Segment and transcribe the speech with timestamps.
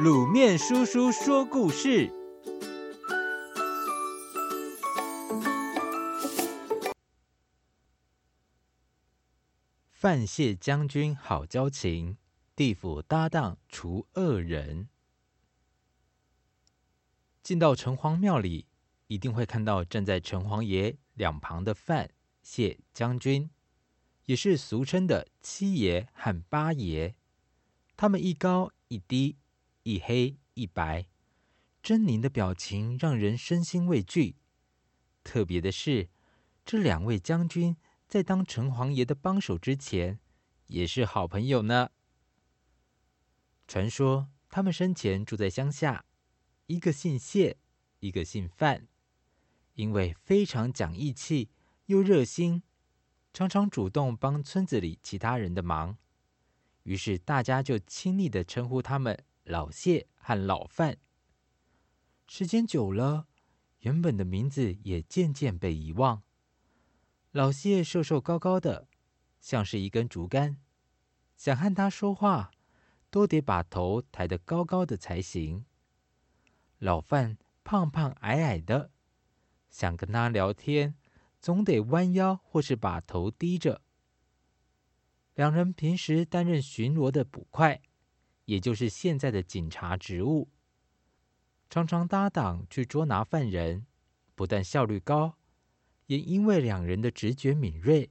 [0.00, 2.10] 卤面叔叔说故事：
[9.90, 12.16] 范谢将军好交情，
[12.56, 14.88] 地府搭档除恶人。
[17.42, 18.66] 进到城隍庙里，
[19.08, 22.10] 一定会看到站在城隍爷两旁的范
[22.42, 23.50] 谢将军，
[24.24, 27.14] 也是俗称的七爷和八爷。
[27.94, 29.36] 他们一高一低。
[29.82, 31.06] 一黑一白，
[31.82, 34.36] 狰狞的表情让人身心畏惧。
[35.24, 36.08] 特别的是，
[36.64, 40.18] 这两位将军在当城隍爷的帮手之前，
[40.68, 41.90] 也是好朋友呢。
[43.66, 46.04] 传说他们生前住在乡下，
[46.66, 47.56] 一个姓谢，
[48.00, 48.86] 一个姓范。
[49.74, 51.48] 因为非常讲义气
[51.86, 52.62] 又热心，
[53.32, 55.96] 常常主动帮村子里其他人的忙，
[56.82, 59.24] 于是大家就亲昵的称呼他们。
[59.44, 60.98] 老谢和老范，
[62.28, 63.26] 时间久了，
[63.80, 66.22] 原本的名字也渐渐被遗忘。
[67.32, 68.86] 老谢瘦瘦高高的，
[69.40, 70.58] 像是一根竹竿，
[71.36, 72.52] 想和他说话，
[73.10, 75.64] 都得把头抬得高高的才行。
[76.78, 78.92] 老范胖胖矮矮的，
[79.68, 80.94] 想跟他聊天，
[81.40, 83.82] 总得弯腰或是把头低着。
[85.34, 87.82] 两人平时担任巡逻的捕快。
[88.52, 90.50] 也就是现在的警察职务，
[91.70, 93.86] 常常搭档去捉拿犯人，
[94.34, 95.38] 不但效率高，
[96.04, 98.10] 也因为两人的直觉敏锐，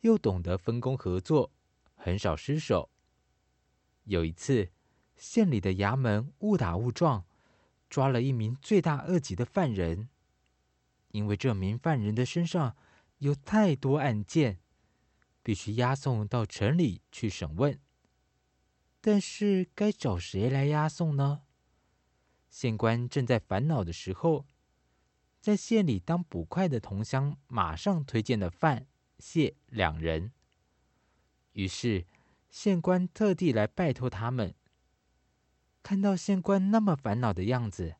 [0.00, 1.52] 又懂得分工合作，
[1.94, 2.88] 很少失手。
[4.04, 4.70] 有一次，
[5.16, 7.26] 县里的衙门误打误撞
[7.90, 10.08] 抓了一名罪大恶极的犯人，
[11.10, 12.74] 因为这名犯人的身上
[13.18, 14.60] 有太多案件，
[15.42, 17.78] 必须押送到城里去审问。
[19.10, 21.40] 但是该找谁来押送呢？
[22.50, 24.44] 县官正在烦恼的时候，
[25.40, 28.86] 在县里当捕快的同乡马上推荐了范
[29.18, 30.32] 谢两人。
[31.52, 32.06] 于是
[32.50, 34.54] 县官特地来拜托他们。
[35.82, 37.96] 看到县官那么烦恼的样子，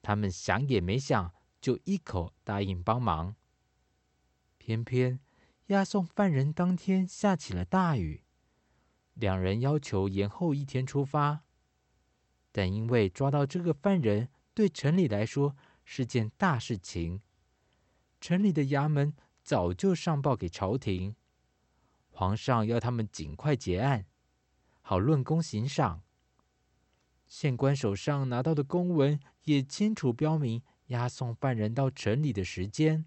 [0.00, 3.36] 他们想也没想，就一口答应帮忙。
[4.56, 5.20] 偏偏
[5.66, 8.23] 押送犯人当天下起了大雨。
[9.14, 11.44] 两人要求延后一天出发，
[12.50, 17.22] 但因为抓到这个犯人对城里来说是件大事情，
[18.20, 21.14] 城里的衙门早就上报给朝廷，
[22.10, 24.06] 皇上要他们尽快结案，
[24.82, 26.02] 好论功行赏。
[27.26, 33.06] 县官手上拿到的公文也清楚标明押送犯人到城里的时间。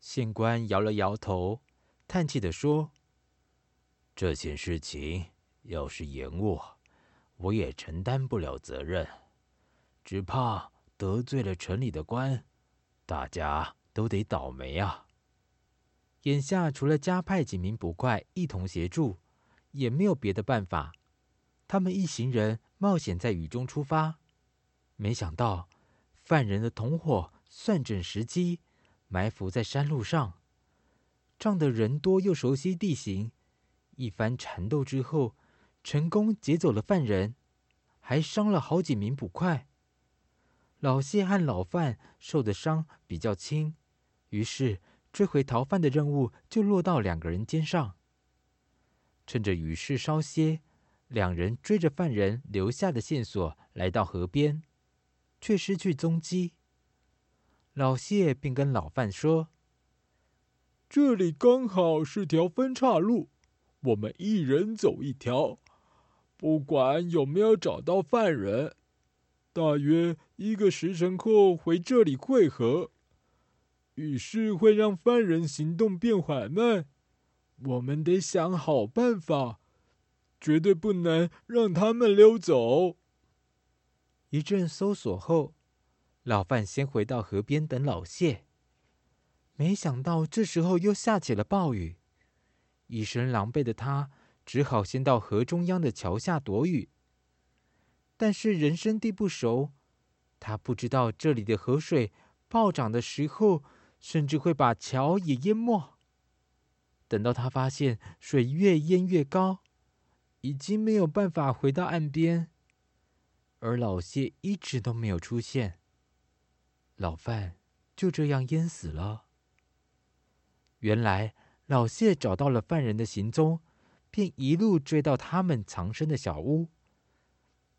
[0.00, 1.60] 县官摇了摇头，
[2.06, 2.90] 叹气地说。
[4.18, 5.26] 这件事情
[5.62, 6.60] 要是延误，
[7.36, 9.06] 我也承担不了责任，
[10.04, 12.44] 只怕得罪了城里的官，
[13.06, 15.06] 大家都得倒霉啊。
[16.22, 19.20] 眼下除了加派几名捕快一同协助，
[19.70, 20.92] 也没有别的办法。
[21.68, 24.18] 他们一行人冒险在雨中出发，
[24.96, 25.68] 没想到
[26.16, 28.58] 犯人的同伙算准时机，
[29.06, 30.40] 埋伏在山路上，
[31.38, 33.30] 仗着人多又熟悉地形。
[33.98, 35.34] 一番缠斗之后，
[35.82, 37.34] 成功劫走了犯人，
[37.98, 39.66] 还伤了好几名捕快。
[40.78, 43.74] 老谢和老范受的伤比较轻，
[44.28, 44.80] 于是
[45.12, 47.96] 追回逃犯的任务就落到两个人肩上。
[49.26, 50.60] 趁着雨势稍歇，
[51.08, 54.62] 两人追着犯人留下的线索来到河边，
[55.40, 56.54] 却失去踪迹。
[57.72, 59.48] 老谢便跟老范说
[60.88, 63.30] ：“这里刚好是条分岔路。”
[63.80, 65.58] 我们一人走一条，
[66.36, 68.74] 不管有没有找到犯人，
[69.52, 72.90] 大约一个时辰后回这里会合。
[73.94, 76.86] 雨势会让犯人行动变缓慢，
[77.64, 79.60] 我们得想好办法，
[80.40, 82.96] 绝对不能让他们溜走。
[84.30, 85.54] 一阵搜索后，
[86.22, 88.44] 老范先回到河边等老谢，
[89.54, 91.97] 没想到这时候又下起了暴雨。
[92.88, 94.10] 一身狼狈的他，
[94.44, 96.88] 只好先到河中央的桥下躲雨。
[98.16, 99.72] 但是人生地不熟，
[100.40, 102.12] 他不知道这里的河水
[102.48, 103.62] 暴涨的时候，
[104.00, 105.98] 甚至会把桥也淹没。
[107.06, 109.62] 等到他发现水越淹越高，
[110.40, 112.50] 已经没有办法回到岸边，
[113.60, 115.78] 而老谢一直都没有出现，
[116.96, 117.56] 老范
[117.94, 119.26] 就这样淹死了。
[120.78, 121.34] 原来。
[121.68, 123.60] 老谢找到了犯人的行踪，
[124.10, 126.68] 便一路追到他们藏身的小屋。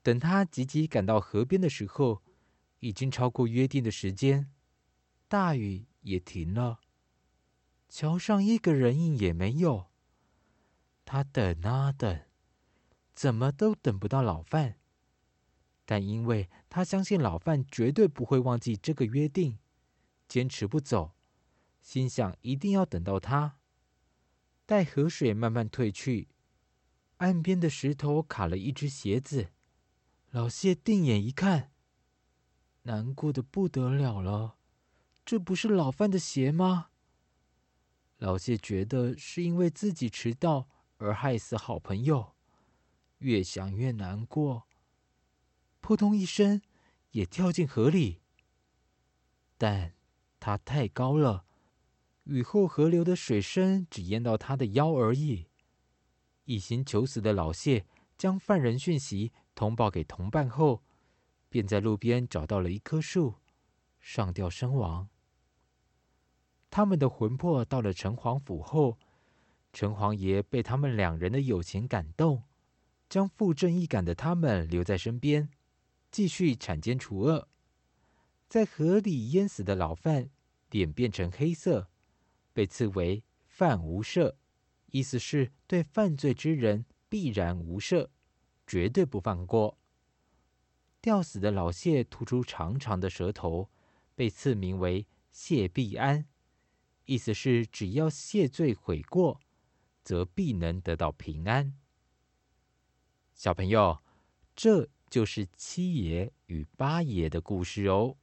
[0.03, 2.21] 等他急急赶到河边的时候，
[2.81, 4.51] 已经超过约定的时间，
[5.27, 6.81] 大雨也停了，
[7.89, 9.87] 桥上一个人影也没有。
[11.03, 12.21] 他等啊等，
[13.15, 14.75] 怎么都等不到老范。
[15.85, 19.57] 但因为他相信老范绝对不会忘记这个约定，
[20.27, 21.15] 坚持不走，
[21.81, 23.58] 心想一定要等到他。
[24.69, 26.27] 待河水慢慢退去，
[27.17, 29.49] 岸边的石头卡了一只鞋子。
[30.29, 31.71] 老谢定眼一看，
[32.83, 34.59] 难过的不得了了。
[35.25, 36.91] 这不是老范的鞋吗？
[38.17, 42.35] 老谢觉得是因为自己迟到而害死好朋友，
[43.17, 44.67] 越想越难过。
[45.79, 46.61] 扑通一声，
[47.09, 48.21] 也跳进河里。
[49.57, 49.95] 但
[50.39, 51.47] 他太高了，
[52.29, 55.47] 雨后河流的水深只淹到他的腰而已。
[56.45, 57.85] 一心求死的老谢
[58.17, 60.83] 将犯人讯息通报给同伴后，
[61.49, 63.35] 便在路边找到了一棵树，
[63.99, 65.09] 上吊身亡。
[66.69, 68.99] 他们的魂魄到了城隍府后，
[69.73, 72.43] 城隍爷被他们两人的友情感动，
[73.09, 75.49] 将负正义感的他们留在身边。
[76.11, 77.47] 继续铲奸除恶，
[78.47, 80.29] 在河里淹死的老范
[80.71, 81.87] 脸变成黑色，
[82.53, 84.35] 被赐为犯无赦，
[84.87, 88.09] 意思是对犯罪之人必然无赦，
[88.65, 89.77] 绝对不放过。
[91.01, 93.69] 吊死的老谢吐出长长的舌头，
[94.15, 96.27] 被赐名为谢必安，
[97.05, 99.39] 意思是只要谢罪悔过，
[100.03, 101.77] 则必能得到平安。
[103.33, 103.99] 小朋友，
[104.55, 104.89] 这。
[105.09, 108.15] 就是七爷与八爷的故事哦。